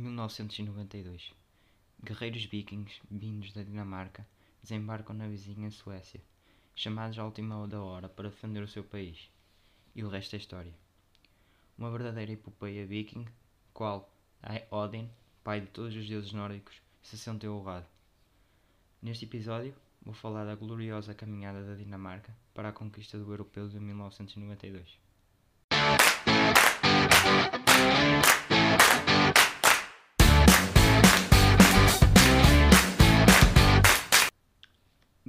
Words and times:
1992. 0.00 1.32
Guerreiros 2.02 2.44
vikings, 2.44 3.00
vindos 3.10 3.52
da 3.52 3.62
Dinamarca, 3.62 4.26
desembarcam 4.62 5.14
na 5.14 5.28
vizinha 5.28 5.70
Suécia, 5.70 6.20
chamados 6.74 7.18
à 7.18 7.24
última 7.24 7.68
da 7.68 7.82
hora 7.82 8.08
para 8.08 8.30
defender 8.30 8.62
o 8.62 8.68
seu 8.68 8.82
país. 8.82 9.30
E 9.94 10.02
o 10.02 10.08
resto 10.08 10.34
é 10.34 10.38
história. 10.38 10.74
Uma 11.76 11.90
verdadeira 11.90 12.32
epopeia 12.32 12.86
viking, 12.86 13.26
qual 13.72 14.10
Odin, 14.70 15.10
pai 15.44 15.60
de 15.60 15.66
todos 15.66 15.94
os 15.94 16.08
deuses 16.08 16.32
nórdicos, 16.32 16.80
se 17.02 17.18
sentiu 17.18 17.56
honrado. 17.56 17.86
Neste 19.02 19.24
episódio, 19.24 19.74
vou 20.02 20.14
falar 20.14 20.44
da 20.44 20.54
gloriosa 20.54 21.14
caminhada 21.14 21.62
da 21.64 21.74
Dinamarca 21.74 22.34
para 22.54 22.70
a 22.70 22.72
conquista 22.72 23.18
do 23.18 23.30
Europeu 23.30 23.68
de 23.68 23.78
1992. 23.78 24.98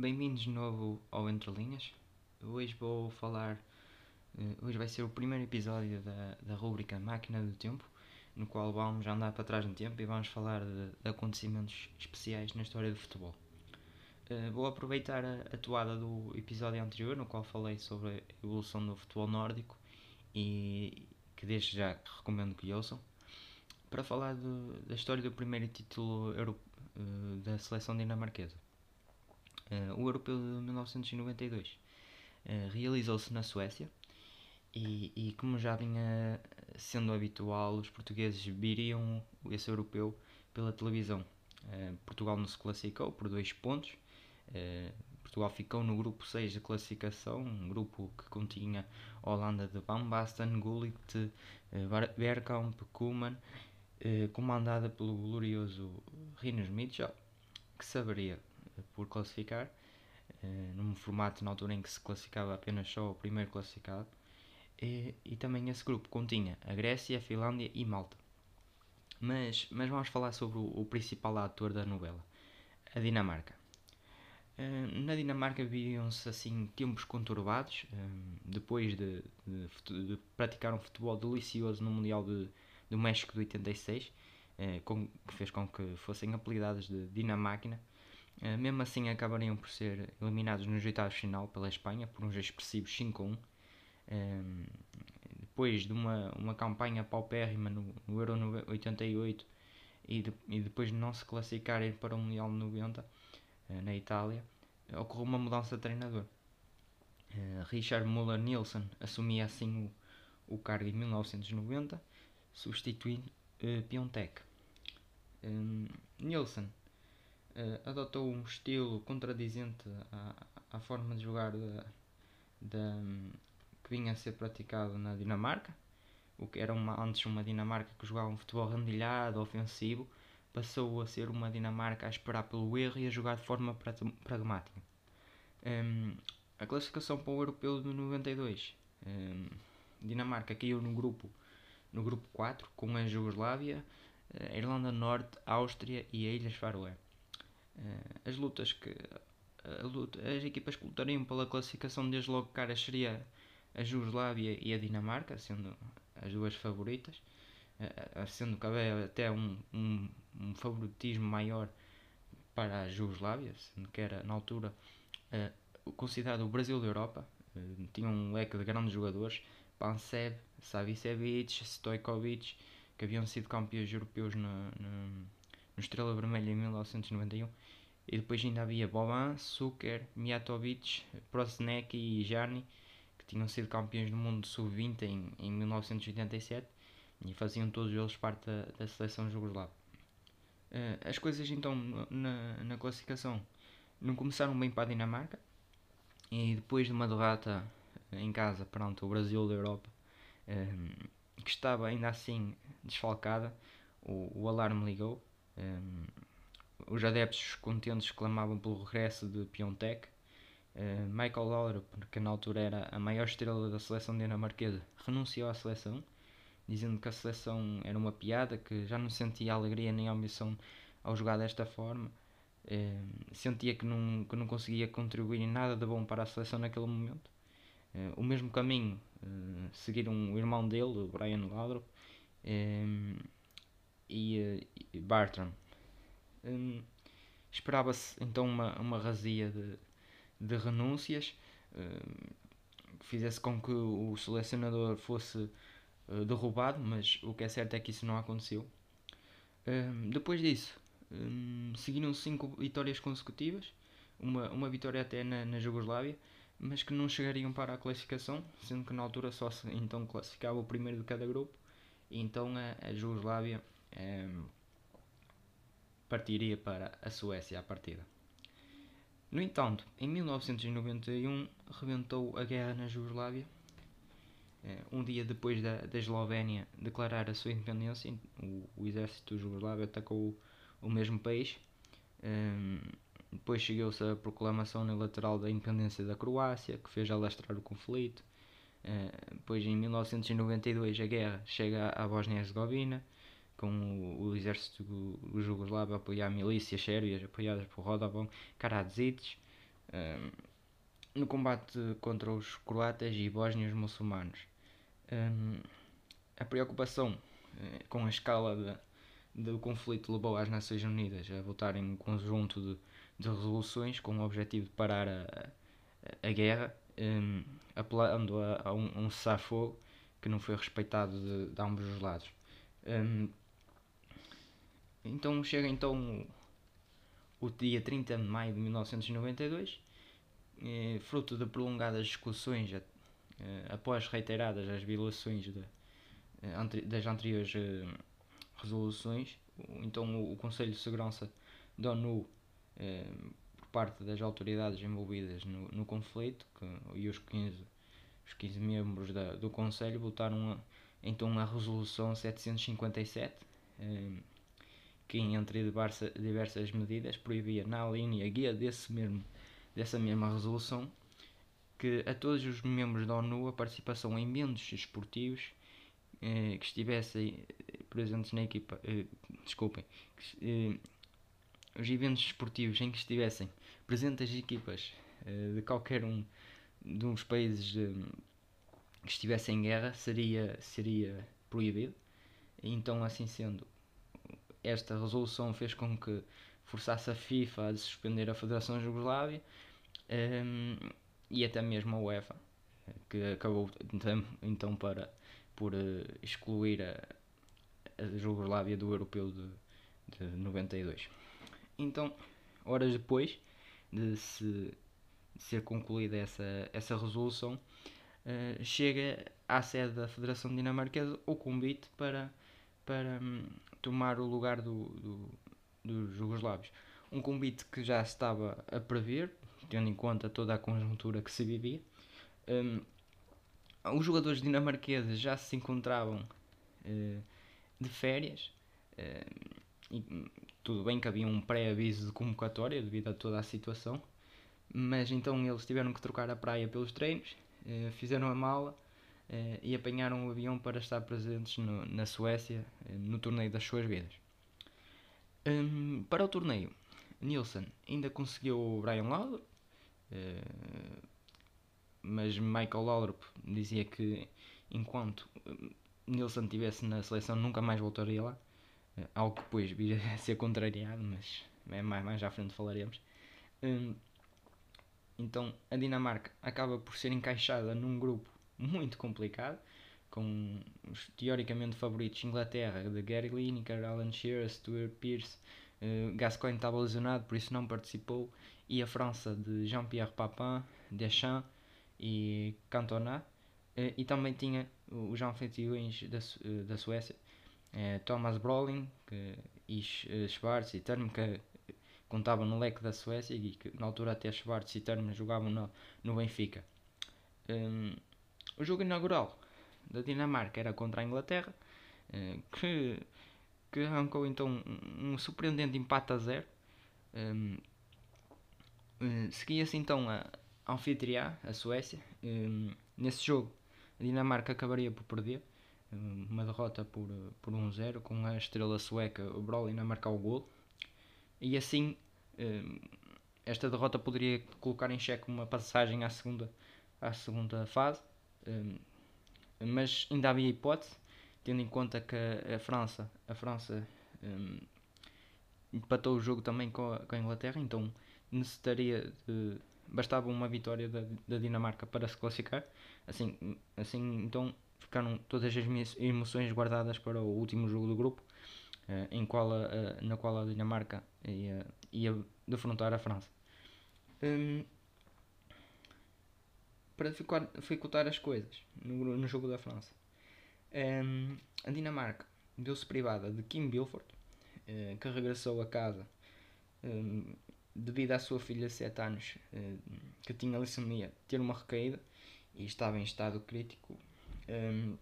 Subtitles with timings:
[0.02, 1.94] Bem-vindos de novo ao Entre Linhas.
[2.42, 3.64] Hoje vou falar.
[4.36, 7.86] eh, Hoje vai ser o primeiro episódio da, da rubrica Máquina do Tempo,
[8.36, 12.52] no qual vamos andar para trás no tempo e vamos falar de, de acontecimentos especiais
[12.56, 13.36] na história do futebol.
[14.32, 18.84] Eh, Vou aproveitar a, a toada do episódio anterior, no qual falei sobre a evolução
[18.84, 19.78] do futebol nórdico
[20.34, 23.00] e que desde já recomendo que ouçam,
[23.92, 24.34] para falar
[24.88, 26.60] da história do primeiro título euro-
[26.98, 28.61] eh, da seleção dinamarquesa.
[29.72, 31.80] Eh, o Europeu de 1992
[32.46, 33.90] eh, realizou-se na Suécia
[34.76, 36.40] e, e, como já vinha
[36.78, 40.18] sendo habitual, os portugueses viriam esse europeu
[40.54, 41.26] pela televisão.
[41.70, 43.94] Eh, Portugal não se classificou por dois pontos.
[45.24, 48.86] Portugal ficou no grupo 6 da classificação, um grupo que continha
[49.24, 51.32] Holanda de Van Basten, Gullit,
[51.90, 53.38] Ber- Bergkamp, Koeman,
[54.34, 55.92] comandada pelo glorioso
[56.38, 57.12] Rinus Mitchell,
[57.80, 58.40] que saberia
[58.96, 59.70] por classificar,
[60.44, 64.08] eh, num formato na altura em que se classificava apenas só o primeiro classificado.
[64.82, 68.18] E, e também esse grupo continha a Grécia, a Finlândia e Malta.
[69.22, 72.24] Mas, mas vamos falar sobre o, o principal ator da novela,
[72.96, 73.56] a Dinamarca.
[74.58, 77.96] Eh, na Dinamarca viviam-se assim tempos conturbados, eh,
[78.46, 82.48] depois de, de de praticar um futebol delicioso no Mundial de,
[82.90, 84.12] do México de 86,
[84.58, 87.80] eh, com- que fez com que fossem apelidados de Dinamáquina.
[88.42, 92.92] Eh, mesmo assim acabariam por ser eliminados nos oitavos final pela Espanha por uns expressivos
[92.96, 93.38] 5-1.
[94.12, 94.64] Um,
[95.40, 99.46] depois de uma, uma campanha paupérrima no, no Euro nove- 88
[100.08, 103.06] e, de- e depois de não se classificarem para o Mundial de 90
[103.70, 104.44] eh, na Itália,
[104.90, 106.26] eh, ocorreu uma mudança de treinador.
[107.30, 109.86] Eh, Richard Muller Nielsen assumia assim
[110.48, 112.02] o, o cargo em 1990,
[112.54, 113.32] substituindo
[113.64, 114.42] uh, Piontek.
[115.44, 115.88] Um,
[116.20, 116.70] Nielsen
[117.56, 120.36] eh, adotou um estilo contradizente à,
[120.72, 121.86] à forma de jogar da,
[122.62, 122.94] da,
[123.84, 125.76] que vinha a ser praticado na Dinamarca,
[126.38, 130.08] o que era uma, antes uma Dinamarca que jogava um futebol randilhado, ofensivo,
[130.54, 133.94] passou a ser uma Dinamarca a esperar pelo erro e a jogar de forma pra-
[134.24, 134.82] pragmática.
[135.66, 136.16] Hum,
[136.60, 138.76] a classificação para o Europeu de 92.
[139.06, 139.48] hum,
[140.02, 141.30] Dinamarca caiu no grupo,
[141.94, 143.86] no grupo 4 com a Jugoslávia,
[144.40, 146.96] a Irlanda do Norte, a Áustria e as Ilhas Faroé.
[147.78, 148.96] Eh, as lutas que
[149.84, 153.26] luta- as equipas que lutariam pela classificação desde logo caras seria
[153.74, 155.76] a Jugoslávia e a Dinamarca, sendo
[156.16, 157.22] as duas favoritas,
[157.80, 160.10] eh, sendo que havia até um, um,
[160.40, 161.70] um favoritismo maior
[162.56, 164.74] para a Jugoslávia, sendo que era na altura
[165.32, 165.52] eh,
[165.96, 167.28] considerado o Brasil da Europa,
[167.94, 169.42] tinha um leque de grandes jogadores,
[169.78, 172.56] Pansev, Savicevic, Stojkovic,
[172.98, 174.72] que haviam sido campeões europeus no,
[175.76, 177.48] no Estrela Vermelha em 1991.
[178.08, 182.66] E depois ainda havia Boban, Suker, Mijatovic, Prosnek e Jarni,
[183.18, 186.68] que tinham sido campeões do mundo sub-20 em, em 1987
[187.26, 189.72] e faziam todos eles parte da, da seleção jugoslava.
[190.72, 191.76] Eh, as coisas então
[192.10, 193.42] na, na classificação
[194.00, 195.38] não começaram bem para a Dinamarca
[196.32, 197.64] e depois de uma derrota
[198.12, 199.90] em casa perante o Brasil da Europa,
[200.48, 200.68] eh,
[201.36, 203.54] que estava ainda assim desfalcada,
[204.02, 205.22] o, o alarme ligou.
[205.58, 205.80] Eh,
[206.88, 210.08] os adeptos contentes clamavam pelo regresso de Piontek.
[210.76, 215.54] Eh, Michael Laudrup, que na altura era a maior estrela da seleção dinamarquesa, renunciou à
[215.54, 216.04] seleção,
[216.68, 220.58] dizendo que a seleção era uma piada, que já não sentia alegria nem ambição
[221.04, 222.12] ao jogar desta forma.
[222.68, 223.02] Eh,
[223.34, 226.86] sentia que não, que não conseguia contribuir em nada de bom para a seleção naquele
[226.88, 227.30] momento.
[227.94, 229.00] Eh, o mesmo caminho
[229.74, 231.86] seguiram o irmão dele, o Brian Laudrup,
[232.44, 232.86] eh,
[234.12, 235.52] e, eh, e Bartram.
[236.44, 236.84] Hum,
[237.52, 239.78] Esperava-se então uma, uma razia de,
[240.40, 241.36] de renúncias
[241.76, 242.34] hum,
[243.00, 245.50] que fizesse com que o selecionador fosse
[246.10, 248.66] eh, derrubado, mas o que é certo é que isso não aconteceu.
[249.68, 250.80] Hum, depois disso,
[251.12, 253.74] hum, seguiram cinco vitórias consecutivas,
[254.20, 256.18] uma, uma vitória até na, na Jugoslávia,
[256.60, 260.60] mas que não chegariam para a classificação, sendo que na altura só se então classificava
[260.60, 261.54] o primeiro de cada grupo,
[262.20, 263.62] então a, Jugoslávia
[263.98, 264.46] hum,
[266.10, 268.06] partiria para a Suécia à partida.
[269.32, 271.48] No entanto, em 1991
[271.80, 273.46] rebentou a guerra na Jugoslávia.
[274.64, 278.14] Eh, um dia depois da, da Eslovénia declarar a sua independência,
[278.44, 280.38] o, o exército jugoslávio atacou o,
[280.82, 281.58] o mesmo país.
[282.22, 282.80] Um, ehm,
[283.32, 288.24] depois seguiu-se a proclamação unilateral da independência da Croácia, que fez alastrar o conflito.
[289.32, 293.04] Depois, em 1992, a guerra chega à Bósnia-Herzegovina,
[293.62, 294.84] com o, o exército
[295.36, 299.38] jugoslavo a apoiar milícias sérvias apoiadas por Radovan Karadzic
[299.94, 300.32] um,
[301.14, 304.40] no combate contra os croatas e bósnios muçulmanos.
[305.12, 305.60] Um,
[306.38, 308.80] a preocupação uh, com a escala
[309.36, 312.80] de, do conflito levou as Nações Unidas a votarem um conjunto de,
[313.20, 315.52] de resoluções com o objetivo de parar a,
[316.24, 317.44] a, a guerra, um,
[317.76, 319.78] apelando a, a um, um cessar-fogo
[320.22, 322.30] que não foi respeitado de, de ambos os lados.
[322.86, 323.28] Um,
[325.04, 326.28] então chega então
[327.42, 329.80] o, o dia 30 de maio de 1992,
[330.64, 332.82] eh, fruto de prolongadas discussões eh,
[333.70, 335.64] após reiteradas as violações de,
[336.44, 337.88] eh, das anteriores eh,
[338.58, 339.40] resoluções,
[339.84, 341.32] então o, o, Conselho de Segurança
[341.78, 342.28] da ONU,
[342.78, 343.06] eh,
[343.51, 347.58] por parte das autoridades envolvidas no, no conflito, que, e os 15,
[348.28, 350.58] os 15 membros da, do Conselho votaram a,
[351.04, 353.34] então a resolução 757
[355.08, 355.64] que, entre
[356.16, 359.24] diversas medidas, proibia na linha guia desse mesmo,
[359.76, 360.90] dessa mesma resolução
[361.78, 365.52] que a todos os membros da ONU a participação em eventos esportivos
[366.22, 367.44] eh, que estivessem
[367.90, 369.06] presentes na equipa, eh,
[369.44, 369.84] desculpem,
[370.16, 370.80] que, eh,
[371.80, 373.50] os eventos esportivos em que estivessem
[373.88, 374.94] presentes as equipas
[375.26, 376.24] eh, de qualquer um
[376.84, 377.94] dos países eh,
[379.04, 381.94] que estivessem em guerra seria, seria proibido.
[382.62, 383.66] Então, assim sendo,
[384.64, 386.24] esta resolução fez com que
[386.66, 389.42] forçasse a FIFA a suspender a Federação Jugoslávia
[390.10, 390.78] um, ehm,
[391.30, 392.36] e até mesmo a UEFA,
[393.10, 395.12] que acabou então, então para,
[395.56, 397.08] por uh, excluir a,
[397.98, 399.50] a Jugoslávia do Europeu de,
[400.18, 401.10] de 92.
[401.82, 402.14] Então,
[402.66, 403.40] horas depois
[403.92, 404.74] de, se,
[405.36, 407.60] de ser concluída essa, essa resolução,
[408.26, 412.32] uh, chega à sede da Federação Dinamarquesa o convite para,
[412.86, 413.44] para um,
[413.82, 415.30] tomar o lugar do, do,
[415.84, 416.72] dos jugoslavos.
[417.12, 419.32] Um convite que já estava a prever,
[419.70, 421.82] tendo em conta toda a conjuntura que se vivia.
[422.48, 422.82] Um,
[423.98, 426.26] os jogadores dinamarqueses já se encontravam
[426.86, 427.24] uh,
[427.80, 428.54] de férias.
[428.94, 429.51] Uh, e,
[430.64, 434.02] tudo bem que havia um pré-aviso de convocatória devido a toda a situação,
[434.74, 437.36] mas então eles tiveram que trocar a praia pelos treinos,
[437.66, 438.78] uh, fizeram a mala
[439.32, 443.64] eh, e apanharam o avião para estar presentes no, na Suécia eh, no torneio das
[443.64, 444.12] suas vidas.
[445.46, 446.70] Um, para o torneio,
[447.22, 451.08] Nilsson ainda conseguiu o Brian Lawler, uh,
[452.02, 454.28] mas Michael Laudrup dizia que
[454.70, 455.30] enquanto
[456.06, 458.38] Nilsson estivesse na seleção nunca mais voltaria lá,
[459.16, 463.02] algo que depois viria a ser contrariado, mas é mais, mais à frente falaremos.
[463.64, 463.96] Um,
[465.18, 468.28] então a Dinamarca acaba por ser encaixada num grupo
[468.58, 469.60] muito complicado,
[470.10, 470.60] com
[470.90, 475.38] os teoricamente favoritos Inglaterra, de Gary Lineker, Alan Shearer, Stuart Pearce,
[475.82, 478.32] uh, Gascoigne estava lesionado, por isso não participou,
[478.68, 481.50] e a França de Jean-Pierre Papin, Deschamps
[482.00, 483.26] e Cantona,
[483.78, 486.20] uh, e também tinha os anfitriões da,
[486.66, 487.16] da Suécia,
[488.06, 489.38] Thomas Brolin que,
[489.68, 489.82] e
[490.28, 491.40] Schwarz e Term, que
[492.10, 495.72] contavam no leque da Suécia e que na altura até Schwarz e Term jogavam no,
[496.04, 496.64] no Benfica.
[497.50, 497.96] Um,
[498.58, 499.40] o jogo inaugural
[499.90, 501.54] da Dinamarca era contra a Inglaterra,
[502.12, 503.00] eh, que,
[503.72, 506.46] que arrancou então um, um surpreendente empate a zero.
[507.14, 507.58] Um,
[509.02, 510.26] uh, Seguia-se então a,
[510.66, 512.00] a anfitriã, a Suécia.
[512.24, 513.52] Um, nesse jogo,
[514.00, 515.42] a Dinamarca acabaria por perder,
[515.92, 517.10] uma derrota por,
[517.42, 520.50] por 1-0, com a estrela sueca, Brolin, a marcar o gol.
[521.40, 521.98] E assim,
[523.46, 526.52] esta derrota poderia colocar em xeque uma passagem à segunda,
[527.00, 528.02] à segunda fase.
[528.48, 528.78] Um,
[529.64, 530.96] mas ainda havia hipótese,
[531.44, 533.88] tendo em conta que a, França, a França
[535.72, 537.92] empatou o jogo também com a, com a Inglaterra, então
[538.32, 539.58] necessitaria de,
[539.88, 542.64] bastava uma vitória da, da Dinamarca para se classificar.
[543.08, 543.38] Assim,
[543.78, 544.54] assim então
[544.92, 548.22] ficaram todas as minhas emoções guardadas para o último jogo do grupo,
[548.90, 549.50] uh, em qual
[550.02, 552.14] na qual a Dinamarca ia, ia
[552.46, 553.30] defrontar a França.
[554.22, 554.66] Um,
[556.98, 559.94] para dificultar as coisas no, no jogo da França.
[560.74, 562.26] Um, a Dinamarca
[562.58, 564.06] deu-se privada de Kim Bilford,
[564.68, 566.06] uh, que regressou a casa
[566.84, 567.34] um,
[567.74, 569.80] devido à sua filha de 7 anos uh,
[570.22, 572.00] que tinha leucemia ter uma recaída
[572.54, 573.98] e estava em estado crítico.
[574.52, 574.98] Um,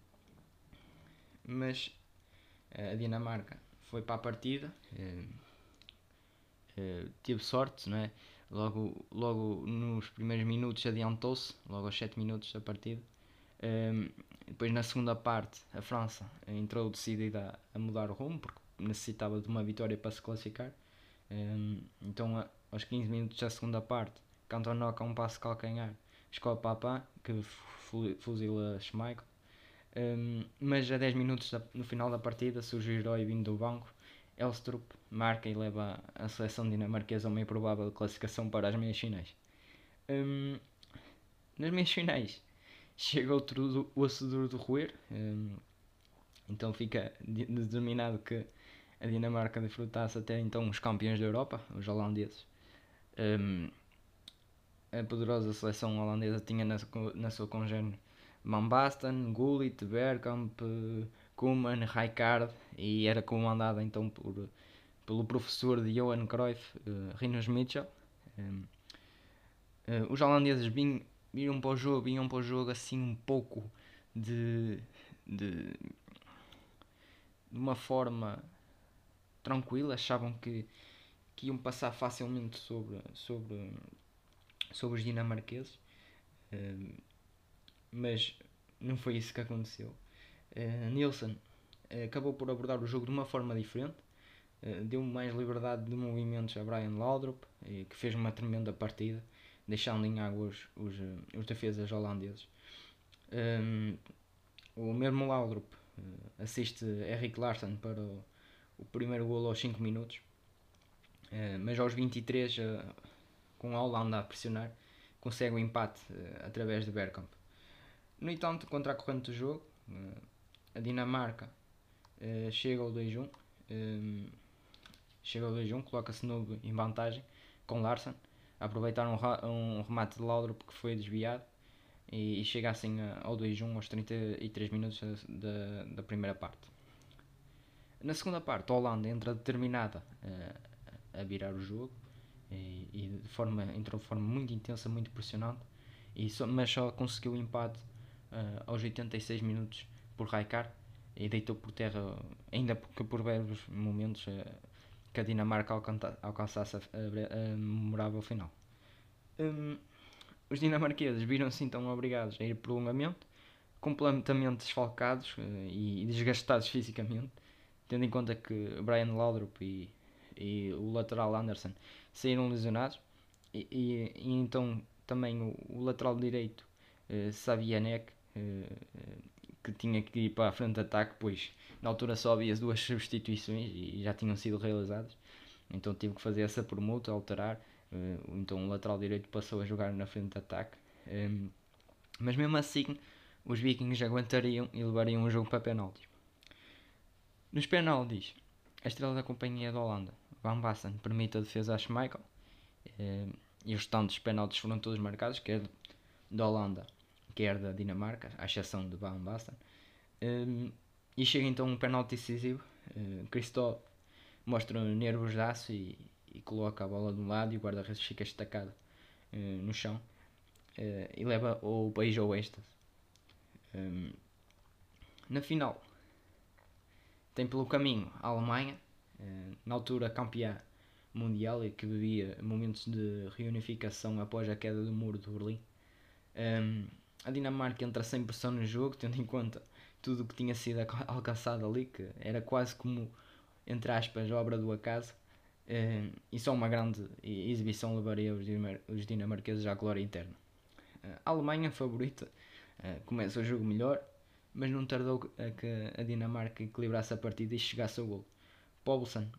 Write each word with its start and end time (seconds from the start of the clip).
mas 1.44 1.92
a 2.72 2.94
Dinamarca 2.94 3.60
foi 3.90 4.00
para 4.00 4.14
a 4.14 4.18
partida, 4.18 4.72
uh, 4.92 5.40
teve 7.22 7.42
sorte, 7.42 7.90
não 7.90 7.98
é? 7.98 8.10
Logo, 8.48 9.04
logo 9.12 9.66
nos 9.66 10.08
primeiros 10.10 10.46
minutos 10.46 10.86
adiantou-se, 10.86 11.54
logo 11.68 11.86
aos 11.86 11.96
7 11.96 12.18
minutos 12.18 12.52
da 12.52 12.60
partida. 12.60 13.00
Um, 13.62 14.08
depois 14.46 14.72
na 14.72 14.82
segunda 14.82 15.14
parte 15.14 15.60
a 15.72 15.82
França 15.82 16.28
entrou 16.48 16.90
decidida 16.90 17.58
a, 17.74 17.78
mudar 17.78 18.10
o 18.10 18.14
rumo 18.14 18.40
porque 18.40 18.58
necessitava 18.78 19.40
de 19.40 19.48
uma 19.48 19.62
vitória 19.62 19.96
para 19.96 20.10
se 20.10 20.22
classificar. 20.22 20.72
Um, 21.30 21.80
então 22.02 22.38
a, 22.38 22.48
aos 22.72 22.84
15 22.84 23.08
minutos 23.08 23.38
da 23.38 23.50
segunda 23.50 23.80
parte, 23.80 24.20
Cantona 24.48 24.92
com 24.92 25.08
um 25.08 25.14
passo 25.14 25.38
calcanhar, 25.38 25.94
escolhe 26.30 26.58
Papin 26.58 27.02
que 27.22 27.42
fuzila 28.20 28.80
Schmeichel. 28.80 29.24
Um, 29.96 30.44
mas 30.60 30.90
a 30.90 30.98
10 30.98 31.14
minutos 31.14 31.50
da, 31.50 31.60
no 31.74 31.84
final 31.84 32.10
da 32.10 32.18
partida 32.18 32.62
surge 32.62 32.90
o 32.90 32.94
herói 32.94 33.24
vindo 33.24 33.50
do 33.50 33.56
banco 33.56 33.92
Elstrup 34.40 34.82
marca 35.10 35.48
e 35.48 35.54
leva 35.54 36.02
a 36.14 36.28
seleção 36.28 36.68
dinamarquesa 36.68 37.28
a 37.28 37.30
uma 37.30 37.40
improvável 37.40 37.90
classificação 37.90 38.48
para 38.48 38.68
as 38.68 38.76
meias 38.76 38.98
finais. 38.98 39.34
Um, 40.08 40.56
nas 41.58 41.70
meias 41.70 41.90
finais 41.90 42.42
chega 42.96 43.34
outro 43.34 43.90
osso 43.94 44.28
duro 44.28 44.48
de 44.48 44.56
roer, 44.56 44.94
um, 45.10 45.56
então 46.48 46.72
fica 46.72 47.12
determinado 47.20 48.18
que 48.18 48.46
a 49.00 49.06
Dinamarca 49.06 49.60
desfrutasse 49.60 50.18
até 50.18 50.38
então 50.38 50.68
os 50.68 50.78
campeões 50.78 51.18
da 51.18 51.26
Europa, 51.26 51.60
os 51.74 51.86
holandeses. 51.88 52.46
Um, 53.18 53.68
a 54.92 55.04
poderosa 55.04 55.52
seleção 55.52 55.98
holandesa 55.98 56.40
tinha 56.40 56.64
na, 56.64 56.76
na 57.14 57.30
sua 57.30 57.46
congênere 57.46 57.98
Van 58.44 58.68
Basten, 58.68 59.32
Gullit, 59.32 59.84
Bergkamp, 59.84 60.60
Koeman, 61.36 61.84
Rijkaard. 61.84 62.52
E 62.76 63.06
era 63.06 63.22
comandada 63.22 63.82
então 63.82 64.08
por, 64.08 64.48
pelo 65.06 65.24
professor 65.24 65.82
de 65.82 65.92
Johan 65.92 66.24
Cruyff, 66.26 66.78
uh, 66.78 67.16
Rinus 67.16 67.48
Mitchell. 67.48 67.86
Um, 68.38 68.64
uh, 69.88 70.12
os 70.12 70.20
holandeses 70.20 70.66
vinham, 70.66 71.02
vinham 71.32 71.60
para 71.60 71.70
o 71.70 71.76
jogo, 71.76 72.02
vinham 72.02 72.28
para 72.28 72.38
o 72.38 72.42
jogo 72.42 72.70
assim 72.70 73.00
um 73.00 73.14
pouco 73.14 73.68
de, 74.14 74.80
de, 75.26 75.72
de 77.50 77.58
uma 77.58 77.74
forma 77.74 78.42
tranquila, 79.42 79.94
achavam 79.94 80.32
que, 80.34 80.66
que 81.34 81.48
iam 81.48 81.58
passar 81.58 81.92
facilmente 81.92 82.58
sobre, 82.58 83.00
sobre, 83.12 83.72
sobre 84.70 84.98
os 84.98 85.04
dinamarqueses, 85.04 85.74
uh, 86.52 87.02
mas 87.92 88.38
não 88.80 88.96
foi 88.96 89.16
isso 89.16 89.34
que 89.34 89.40
aconteceu. 89.40 89.94
Uh, 90.52 92.04
acabou 92.04 92.34
por 92.34 92.50
abordar 92.50 92.82
o 92.82 92.86
jogo 92.86 93.04
de 93.04 93.10
uma 93.10 93.24
forma 93.24 93.54
diferente, 93.54 93.96
uh, 94.62 94.84
deu 94.84 95.02
mais 95.02 95.34
liberdade 95.34 95.84
de 95.84 95.96
movimentos 95.96 96.56
a 96.56 96.64
Brian 96.64 96.96
Laudrup, 96.96 97.44
que 97.88 97.96
fez 97.96 98.14
uma 98.14 98.32
tremenda 98.32 98.72
partida, 98.72 99.22
deixando 99.66 100.06
em 100.06 100.18
água 100.18 100.48
os, 100.48 100.68
os, 101.34 101.46
defesas 101.46 101.92
holandeses. 101.92 102.48
Um, 103.32 103.96
o 104.74 104.94
mesmo 104.94 105.26
Laudrup 105.26 105.66
assiste 106.38 106.84
Eric 106.84 107.38
Larsen 107.38 107.76
para 107.76 108.00
o, 108.00 108.24
o 108.78 108.84
primeiro 108.86 109.26
golo 109.26 109.48
aos 109.48 109.60
5 109.60 109.80
minutos, 109.80 110.20
mas 111.60 111.78
aos 111.78 111.92
23, 111.92 112.56
com 113.58 113.76
a 113.76 113.82
Holanda 113.82 114.18
a 114.18 114.22
pressionar, 114.22 114.72
consegue 115.20 115.54
o 115.54 115.58
empate 115.58 116.00
através 116.44 116.86
de 116.86 116.90
Bergkamp. 116.90 117.28
No 118.20 118.30
entanto, 118.30 118.66
contra 118.66 118.92
a 118.92 118.94
corrente 118.94 119.30
do 119.30 119.34
jogo, 119.36 119.62
a 120.74 120.80
Dinamarca 120.80 121.48
uh, 122.20 122.52
chega 122.52 122.82
ao 122.82 122.92
2-1. 122.92 123.18
Um, 123.18 123.28
ehm, 123.70 124.26
chega 125.22 125.46
ao 125.46 125.52
2-1, 125.52 125.82
coloca-se 125.84 126.26
novo 126.26 126.58
em 126.62 126.72
vantagem 126.72 127.24
com 127.66 127.80
Larsen. 127.80 128.14
Aproveitar 128.58 129.08
um, 129.08 129.82
remate 129.82 130.18
de 130.18 130.22
Laudrup 130.22 130.64
que 130.64 130.74
foi 130.74 130.94
desviado 130.94 131.42
e, 132.12 132.44
chega 132.44 132.68
assim 132.68 132.98
ao 133.22 133.34
2-1 133.38 133.74
aos 133.74 133.88
33 133.88 134.70
minutos 134.70 135.24
da, 135.26 135.84
da 135.84 136.02
primeira 136.02 136.34
parte. 136.34 136.68
Na 138.02 138.12
segunda 138.12 138.38
parte, 138.38 138.70
a 138.70 138.74
Holanda 138.74 139.08
entra 139.08 139.34
determinada 139.34 140.02
a 141.14 141.22
virar 141.22 141.54
o 141.54 141.60
jogo 141.60 141.90
e, 142.50 142.88
e, 142.92 143.20
de 143.22 143.28
forma, 143.28 143.64
entrou 143.74 143.98
de 143.98 144.06
forma 144.06 144.22
muito 144.22 144.52
intensa, 144.52 144.90
muito 144.90 145.08
impressionante, 145.10 145.60
e 146.14 146.28
só, 146.28 146.46
mas 146.46 146.70
só 146.70 146.90
conseguiu 146.90 147.32
o 147.32 147.36
empate 147.36 147.78
uh, 148.32 148.62
aos 148.66 148.82
86 148.82 149.42
minutos 149.42 149.86
por 150.16 150.28
Raikar 150.28 150.72
e 151.16 151.28
deitou 151.28 151.56
por 151.56 151.72
terra, 151.72 152.16
ainda 152.50 152.76
que 152.76 153.04
por 153.04 153.22
breves 153.22 153.58
momentos, 153.68 154.26
uh, 154.26 154.44
que 155.12 155.20
a 155.20 155.22
Dinamarca 155.24 155.74
alcançasse 156.22 156.76
a, 156.76 156.78
a, 156.78 157.52
a 157.52 157.56
memorável 157.56 158.22
final. 158.22 158.50
Um, 159.38 159.76
os 160.48 160.60
dinamarqueses 160.60 161.22
viram-se 161.22 161.64
então 161.64 161.86
obrigados 161.88 162.40
a 162.40 162.44
ir 162.44 162.54
prolongamento, 162.54 163.26
completamente 163.80 164.58
desfalcados 164.58 165.36
uh, 165.38 165.40
e 165.68 166.04
desgastados 166.06 166.68
fisicamente, 166.70 167.30
tendo 167.88 168.04
em 168.04 168.10
conta 168.10 168.34
que 168.34 168.80
Brian 168.82 169.14
Laudrup 169.14 169.60
e, 169.60 169.90
e 170.36 170.72
o 170.74 170.92
lateral 170.92 171.34
Anderson 171.34 171.72
saíram 172.12 172.48
lesionados, 172.48 173.00
e, 173.52 173.66
e, 173.70 174.12
e 174.16 174.32
então 174.32 174.80
também 175.06 175.40
o, 175.40 175.56
o 175.68 175.82
lateral 175.82 176.16
direito 176.16 176.64
uh, 177.08 177.32
Savianek 177.32 178.12
que 179.62 179.72
tinha 179.72 180.02
que 180.02 180.20
ir 180.20 180.30
para 180.30 180.48
a 180.48 180.52
frente 180.52 180.74
de 180.74 180.80
ataque, 180.80 181.14
pois 181.18 181.52
na 181.82 181.88
altura 181.88 182.16
só 182.16 182.32
havia 182.32 182.52
as 182.52 182.60
duas 182.60 182.80
substituições 182.80 183.70
e 183.74 184.02
já 184.02 184.14
tinham 184.14 184.36
sido 184.36 184.58
realizadas. 184.58 185.16
Então 185.72 185.94
tive 185.94 186.14
que 186.14 186.20
fazer 186.20 186.42
essa 186.42 186.62
permuta, 186.62 187.12
alterar. 187.12 187.60
Uh, 187.92 188.38
então 188.38 188.64
o 188.64 188.68
lateral 188.68 188.98
direito 188.98 189.28
passou 189.28 189.60
a 189.60 189.66
jogar 189.66 189.92
na 189.92 190.06
frente 190.06 190.32
de 190.32 190.38
ataque. 190.38 190.76
Ehm, 191.06 191.48
mas 192.18 192.36
mesmo 192.36 192.56
assim, 192.56 192.96
os 193.44 193.58
Vikings 193.60 194.04
aguentariam 194.04 194.68
e 194.72 194.82
levariam 194.82 195.22
o 195.24 195.30
jogo 195.30 195.48
para 195.48 195.60
penaltis. 195.60 196.02
Nos 197.52 197.66
penaltis, 197.66 198.34
a 198.84 198.88
estrela 198.88 199.14
da 199.14 199.22
companhia 199.22 199.72
da 199.72 199.80
Holanda, 199.80 200.14
Van 200.42 200.60
Basten, 200.60 200.92
permite 201.02 201.38
a 201.38 201.40
defesa 201.40 201.74
a 201.74 201.78
Schmeichel. 201.78 202.20
Uh, 202.98 203.32
e 203.64 203.74
os 203.74 203.80
restantes 203.80 204.18
penaltis 204.18 204.58
foram 204.58 204.78
todos 204.78 204.98
marcados, 204.98 205.38
quer 205.38 205.62
da 206.30 206.46
Holanda 206.48 206.86
quer 207.30 207.58
da 207.58 207.72
Dinamarca, 207.72 208.30
à 208.38 208.44
exceção 208.44 208.88
de 208.88 208.96
Van 208.96 209.18
Basten. 209.18 209.54
Um, 210.22 210.70
e 211.16 211.24
chega 211.24 211.46
então 211.46 211.66
um 211.66 211.76
penalti 211.76 212.16
decisivo. 212.16 212.62
Uh, 212.96 213.26
Christophe 213.30 213.82
mostra 214.44 214.82
nervos 214.82 215.32
de 215.32 215.40
aço 215.40 215.72
e, 215.72 215.98
e, 216.32 216.40
coloca 216.40 216.84
a 216.84 216.88
bola 216.88 217.12
de 217.12 217.20
um 217.20 217.28
lado 217.28 217.52
e 217.52 217.56
o 217.56 217.60
guarda-redes 217.60 218.02
fica 218.02 218.22
estacado 218.22 218.72
uh, 219.32 219.36
no 219.36 219.72
chão 219.72 219.96
uh, 219.96 221.10
e 221.16 221.24
leva 221.24 221.58
o 221.62 221.90
país 221.92 222.16
ao 222.16 222.34
êxtase. 222.34 222.66
Um, 223.74 224.12
na 225.28 225.40
final, 225.40 225.80
tem 227.34 227.46
pelo 227.46 227.64
caminho 227.66 228.10
a 228.20 228.28
Alemanha, 228.28 228.76
na 229.66 229.74
altura 229.74 230.08
campeã 230.08 230.60
mundial 231.12 231.64
e 231.64 231.70
que 231.70 231.86
vivia 231.86 232.36
momentos 232.42 232.86
de 232.86 233.28
reunificação 233.36 234.20
após 234.20 234.48
a 234.48 234.56
queda 234.56 234.82
do 234.82 234.92
muro 234.92 235.18
de 235.18 235.28
Berlim. 235.28 235.60
Um, 236.36 236.86
a 237.24 237.30
Dinamarca 237.30 237.84
entra 237.84 238.02
sem 238.02 238.24
pressão 238.24 238.50
no 238.50 238.64
jogo, 238.64 238.96
tendo 238.96 239.20
em 239.20 239.24
conta 239.24 239.62
tudo 240.00 240.22
o 240.22 240.26
que 240.26 240.34
tinha 240.34 240.54
sido 240.54 240.80
alcançado 241.06 241.66
ali, 241.66 241.86
que 241.86 242.08
era 242.20 242.40
quase 242.40 242.74
como, 242.74 243.10
entre 243.66 243.92
aspas, 243.92 244.30
obra 244.30 244.56
do 244.56 244.72
acaso. 244.72 245.12
Uh, 245.68 246.10
e 246.32 246.40
só 246.40 246.52
uma 246.52 246.68
grande 246.68 247.06
exibição 247.22 247.94
levaria 247.94 248.34
os, 248.34 248.44
dinamar 248.44 248.80
os 248.88 249.06
dinamarqueses 249.06 249.66
à 249.66 249.74
glória 249.74 250.00
interna. 250.00 250.32
Uh, 251.04 251.18
a 251.24 251.30
Alemanha, 251.30 251.70
favorita, 251.70 252.26
uh, 252.80 253.00
começa 253.04 253.38
o 253.38 253.44
jogo 253.44 253.64
melhor, 253.64 254.02
mas 254.52 254.70
não 254.70 254.84
tardou 254.84 255.30
a 255.38 255.50
que 255.50 255.66
a 255.96 256.02
Dinamarca 256.02 256.64
equilibrasse 256.64 257.14
a 257.14 257.16
partida 257.16 257.54
e 257.54 257.58
chegasse 257.58 258.00
ao 258.00 258.06
gol. 258.06 258.26
Poulsen, 258.82 259.30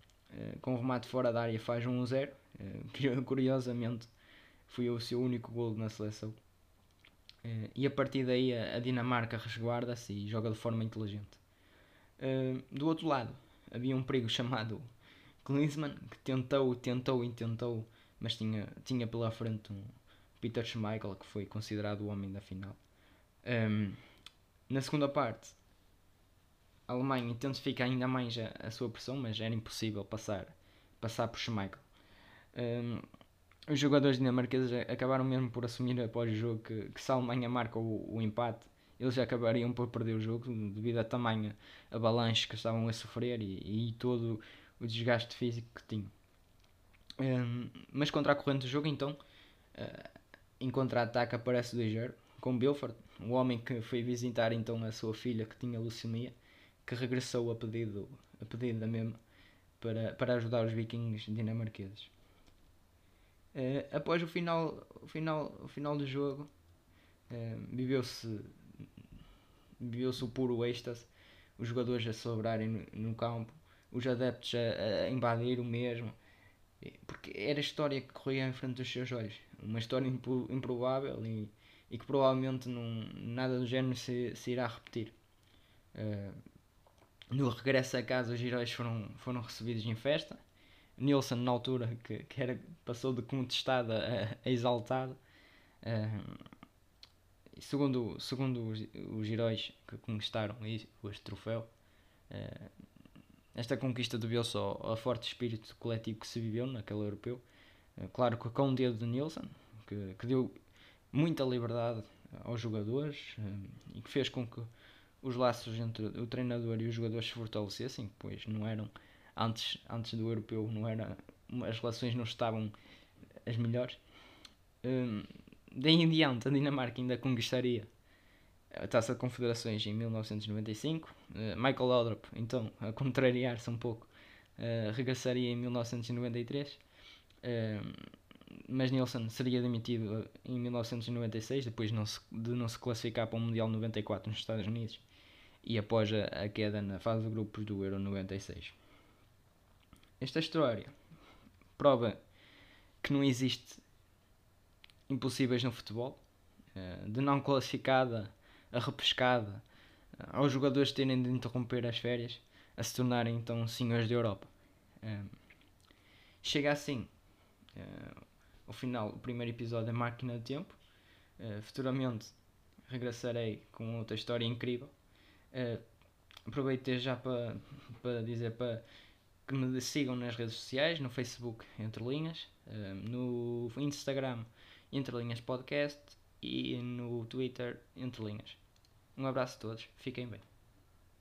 com 0.61 0.75
o 0.75 0.77
remate 0.77 1.09
fora 1.09 1.33
da 1.33 1.41
área, 1.41 1.59
faz 1.59 1.83
1-0. 1.83 2.29
curiosamente, 3.25 4.07
foi 4.67 4.89
o 4.89 5.01
seu 5.01 5.19
único 5.19 5.51
gol 5.51 5.75
na 5.75 5.89
seleção. 5.89 6.33
Uh, 7.43 7.69
e 7.75 7.87
a 7.87 7.91
partir 7.91 8.25
daí 8.25 8.53
a, 8.53 8.79
Dinamarca 8.79 9.37
resguarda-se 9.37 10.13
e 10.13 10.27
joga 10.27 10.49
de 10.49 10.57
forma 10.57 10.83
inteligente. 10.83 11.39
Uh, 12.19 12.61
do 12.71 12.87
outro 12.87 13.07
lado, 13.07 13.35
havia 13.71 13.95
um 13.95 14.03
perigo 14.03 14.29
chamado 14.29 14.81
Klinsmann, 15.43 15.95
que 16.09 16.17
tentou, 16.19 16.75
tentou 16.75 17.23
e 17.23 17.31
tentou, 17.31 17.87
mas 18.19 18.35
tinha, 18.35 18.67
tinha 18.85 19.07
pela 19.07 19.31
frente 19.31 19.73
um 19.73 19.83
Peter 20.39 20.65
Schmeichel, 20.65 21.15
que 21.15 21.25
foi 21.25 21.45
considerado 21.45 22.01
o 22.01 22.07
homem 22.07 22.31
da 22.31 22.41
final. 22.41 22.75
Um, 23.45 23.93
na 24.69 24.81
segunda 24.81 25.07
parte, 25.07 25.51
a 26.87 26.93
Alemanha 26.93 27.31
intensifica 27.31 27.83
ainda 27.83 28.07
mais 28.07 28.37
a, 28.37 28.67
a, 28.67 28.71
sua 28.71 28.89
pressão, 28.89 29.15
mas 29.17 29.39
era 29.39 29.53
impossível 29.53 30.03
passar, 30.03 30.47
passar 30.99 31.27
por 31.27 31.39
Schmeichel. 31.39 31.79
Um, 32.55 32.99
os 33.67 33.79
jogadores 33.79 34.17
dinamarqueses 34.17 34.71
acabaram 34.89 35.23
mesmo 35.23 35.49
por 35.49 35.65
assumir 35.65 35.99
após 36.01 36.31
o 36.31 36.35
jogo 36.35 36.59
que, 36.63 36.89
que 36.89 37.01
se 37.01 37.11
a 37.11 37.15
Alemanha 37.15 37.47
marca 37.47 37.77
o, 37.77 38.15
o, 38.15 38.21
empate, 38.21 38.65
eles 38.99 39.17
acabariam 39.17 39.71
por 39.71 39.87
perder 39.87 40.13
o 40.13 40.19
jogo 40.19 40.45
devido 40.45 40.97
a 40.97 41.03
tamanho 41.03 41.53
avalanche 41.89 42.47
que 42.47 42.55
estavam 42.55 42.87
a 42.87 42.93
sofrer 42.93 43.41
e, 43.41 43.89
e 43.89 43.93
todo 43.93 44.39
o 44.79 44.87
desgaste 44.87 45.35
físico 45.35 45.67
que 45.75 45.83
tinham. 45.87 46.11
Um, 47.19 47.69
mas 47.91 48.09
contra 48.09 48.33
a 48.33 48.35
corrente 48.35 48.65
do 48.65 48.67
jogo, 48.67 48.87
então, 48.87 49.11
uh, 49.77 50.19
em 50.59 50.69
contra-ataque 50.69 51.35
aparece 51.35 51.75
o 51.75 51.77
2 51.77 52.11
com 52.39 52.57
Belfort, 52.57 52.95
um 53.19 53.33
homem 53.33 53.59
que 53.59 53.81
foi 53.81 54.01
visitar 54.01 54.51
então 54.51 54.83
a 54.83 54.91
sua 54.91 55.13
filha 55.13 55.45
que 55.45 55.55
tinha 55.55 55.79
leucemia, 55.79 56.33
que 56.85 56.95
regressou 56.95 57.51
a 57.51 57.55
pedido, 57.55 58.09
a 58.41 58.45
pedido 58.45 58.79
da 58.79 58.87
mesma 58.87 59.19
para, 59.79 60.13
para 60.13 60.35
ajudar 60.35 60.65
os 60.65 60.73
vikings 60.73 61.31
dinamarqueses. 61.31 62.09
Uh, 63.53 63.95
após 63.95 64.23
o 64.23 64.27
final, 64.27 64.87
o 65.01 65.07
final, 65.07 65.53
o 65.61 65.67
final 65.67 65.97
do 65.97 66.07
jogo, 66.07 66.49
uh, 67.31 67.75
viveu-se 67.75 68.39
viveu-se 69.79 70.23
o 70.23 70.27
puro 70.27 70.63
êxtase, 70.63 71.05
os 71.57 71.67
jogadores 71.67 72.07
a 72.07 72.13
celebrarem 72.13 72.67
no, 72.67 73.09
no 73.09 73.15
campo, 73.15 73.51
os 73.91 74.05
adeptos 74.07 74.53
a, 74.55 75.03
a, 75.05 75.09
invadir 75.09 75.59
o 75.59 75.63
mesmo, 75.63 76.13
porque 77.05 77.33
era 77.35 77.59
a 77.59 77.61
história 77.61 77.99
que 77.99 78.13
corria 78.13 78.47
em 78.47 78.53
frente 78.53 78.75
dos 78.75 78.91
seus 78.91 79.11
olhos, 79.11 79.35
uma 79.61 79.79
história 79.79 80.07
improvável 80.07 81.25
e, 81.25 81.51
e 81.89 81.97
que 81.97 82.05
provavelmente 82.05 82.69
não, 82.69 83.03
nada 83.15 83.59
do 83.59 83.65
género 83.65 83.95
se, 83.95 84.35
se 84.35 84.51
irá 84.51 84.67
repetir. 84.67 85.13
Uh, 85.95 86.33
no 87.29 87.49
regresso 87.49 87.97
a 87.97 88.03
casa, 88.03 88.33
os 88.33 88.41
heróis 88.41 88.71
foram, 88.71 89.09
foram 89.17 89.41
recebidos 89.41 89.85
em 89.85 89.95
festa 89.95 90.37
Nilsson, 90.97 91.35
na 91.35 91.51
altura, 91.51 91.97
que, 92.03 92.23
que 92.23 92.41
era, 92.41 92.59
passou 92.85 93.13
de 93.13 93.21
contestado 93.21 93.91
a, 93.93 94.37
a 94.45 94.49
exaltado. 94.49 95.17
Uh, 95.81 96.61
segundo 97.59 98.19
segundo 98.19 98.69
os, 98.69 98.79
os 99.17 99.27
heróis 99.27 99.71
que 99.87 99.97
conquistaram 99.97 100.55
este 100.65 101.21
troféu, 101.23 101.67
uh, 102.31 102.71
esta 103.55 103.75
conquista 103.75 104.17
deveu-se 104.17 104.55
ao, 104.55 104.85
ao, 104.85 104.95
forte 104.95 105.27
espírito 105.27 105.75
coletivo 105.79 106.19
que 106.19 106.27
se 106.27 106.39
viveu 106.39 106.67
naquele 106.67 107.01
europeu. 107.01 107.41
Uh, 107.97 108.07
claro 108.09 108.37
que 108.37 108.49
com 108.49 108.69
o 108.69 108.75
dedo 108.75 108.97
de 108.97 109.05
Nilsson, 109.05 109.47
que, 109.87 110.15
que 110.19 110.27
deu 110.27 110.53
muita 111.11 111.43
liberdade 111.43 112.03
aos 112.43 112.61
jogadores 112.61 113.35
e 113.93 114.01
que 114.01 114.09
fez 114.09 114.29
com 114.29 114.47
que 114.47 114.61
os 115.21 115.35
laços 115.35 115.77
entre 115.77 116.05
o 116.05 116.25
treinador 116.25 116.81
e 116.81 116.87
os 116.87 116.95
jogadores 116.95 117.27
se 117.27 117.33
fortalecessem, 117.33 118.09
pois 118.17 118.45
não 118.47 118.65
eram 118.65 118.89
antes, 119.45 119.77
antes 119.89 120.13
do 120.13 120.29
europeu 120.29 120.69
não 120.71 120.87
era, 120.87 121.17
as 121.67 121.79
relações 121.79 122.15
não 122.15 122.23
estavam 122.23 122.71
as 123.45 123.57
melhores. 123.57 123.97
Um, 124.83 125.23
daí 125.75 125.93
em 125.93 126.09
diante, 126.09 126.47
a 126.47 126.51
Dinamarca 126.51 127.01
ainda 127.01 127.17
conquistaria 127.17 127.87
a 128.73 128.87
Taça 128.87 129.13
de 129.13 129.19
Confederações 129.19 129.85
em 129.85 129.93
1995. 129.93 131.13
Uh, 131.31 131.55
Michael 131.55 131.85
Laudrup, 131.85 132.25
então, 132.35 132.71
a 132.79 132.91
contrariar-se 132.91 133.69
um 133.69 133.77
pouco, 133.77 134.07
uh, 134.57 134.91
regressaria 134.93 135.49
em 135.49 135.55
1993. 135.55 136.73
Uh, 136.73 138.21
mas 138.67 138.91
Nilsson 138.91 139.29
seria 139.29 139.61
demitido 139.61 140.29
em 140.45 140.59
1996, 140.59 141.65
depois 141.65 141.91
não 141.91 142.05
se, 142.05 142.19
de 142.31 142.51
não 142.51 142.67
se 142.67 142.79
classificar 142.79 143.27
para 143.27 143.37
o 143.37 143.39
Mundial 143.39 143.67
94 143.67 144.29
nos 144.29 144.39
Estados 144.39 144.65
Unidos 144.65 144.99
e 145.63 145.77
após 145.77 146.11
a, 146.13 146.25
a 146.43 146.49
queda 146.49 146.81
na 146.81 146.99
fase 146.99 147.23
de 147.23 147.29
grupos 147.29 147.65
do 147.65 147.83
Euro 147.83 147.99
96. 147.99 148.73
Esta 150.21 150.37
história 150.39 150.85
prova 151.75 152.15
que 153.01 153.11
não 153.11 153.23
existe 153.23 153.81
impossíveis 155.09 155.63
no 155.63 155.71
futebol, 155.71 156.23
eh, 156.75 157.05
de 157.07 157.19
não 157.21 157.41
classificada 157.41 158.31
a 158.71 158.77
repescada, 158.77 159.63
eh, 160.19 160.25
aos 160.29 160.51
jogadores 160.51 160.91
terem 160.91 161.23
de 161.23 161.27
interromper 161.31 161.87
as 161.87 161.97
férias, 161.97 162.39
a 162.77 162.83
se 162.83 162.93
tornarem 162.93 163.35
então 163.35 163.67
senhores 163.67 164.07
da 164.07 164.13
Europa. 164.13 164.47
Eh, 165.01 165.23
chega 166.43 166.71
assim 166.71 167.07
ao 168.67 168.73
final 168.73 169.09
o 169.09 169.17
primeiro 169.17 169.51
episódio 169.51 169.87
da 169.87 169.93
Máquina 169.93 170.37
do 170.37 170.43
Tempo. 170.43 170.75
Futuramente 171.63 172.27
regressarei 172.87 173.65
com 173.71 173.97
outra 173.97 174.13
história 174.13 174.45
incrível. 174.45 174.89
Aproveitei 176.45 176.99
já 176.99 177.15
para, 177.15 177.55
para 178.01 178.21
dizer 178.21 178.51
para 178.51 178.83
que 179.51 179.57
me 179.57 179.81
sigam 179.81 180.15
nas 180.15 180.35
redes 180.35 180.55
sociais, 180.55 180.99
no 180.99 181.09
Facebook 181.09 181.65
Entre 181.77 182.03
Linhas, 182.03 182.47
eh, 182.67 182.93
no 182.93 183.71
Instagram 183.77 184.45
Entre 184.91 185.15
Linhas 185.15 185.41
Podcast 185.41 186.01
e 186.41 186.77
no 186.77 187.25
Twitter 187.25 187.81
Entre 187.95 188.23
Linhas. 188.23 188.57
Um 189.17 189.25
abraço 189.25 189.57
a 189.57 189.59
todos, 189.59 189.89
fiquem 189.97 190.27
bem. 190.27 190.50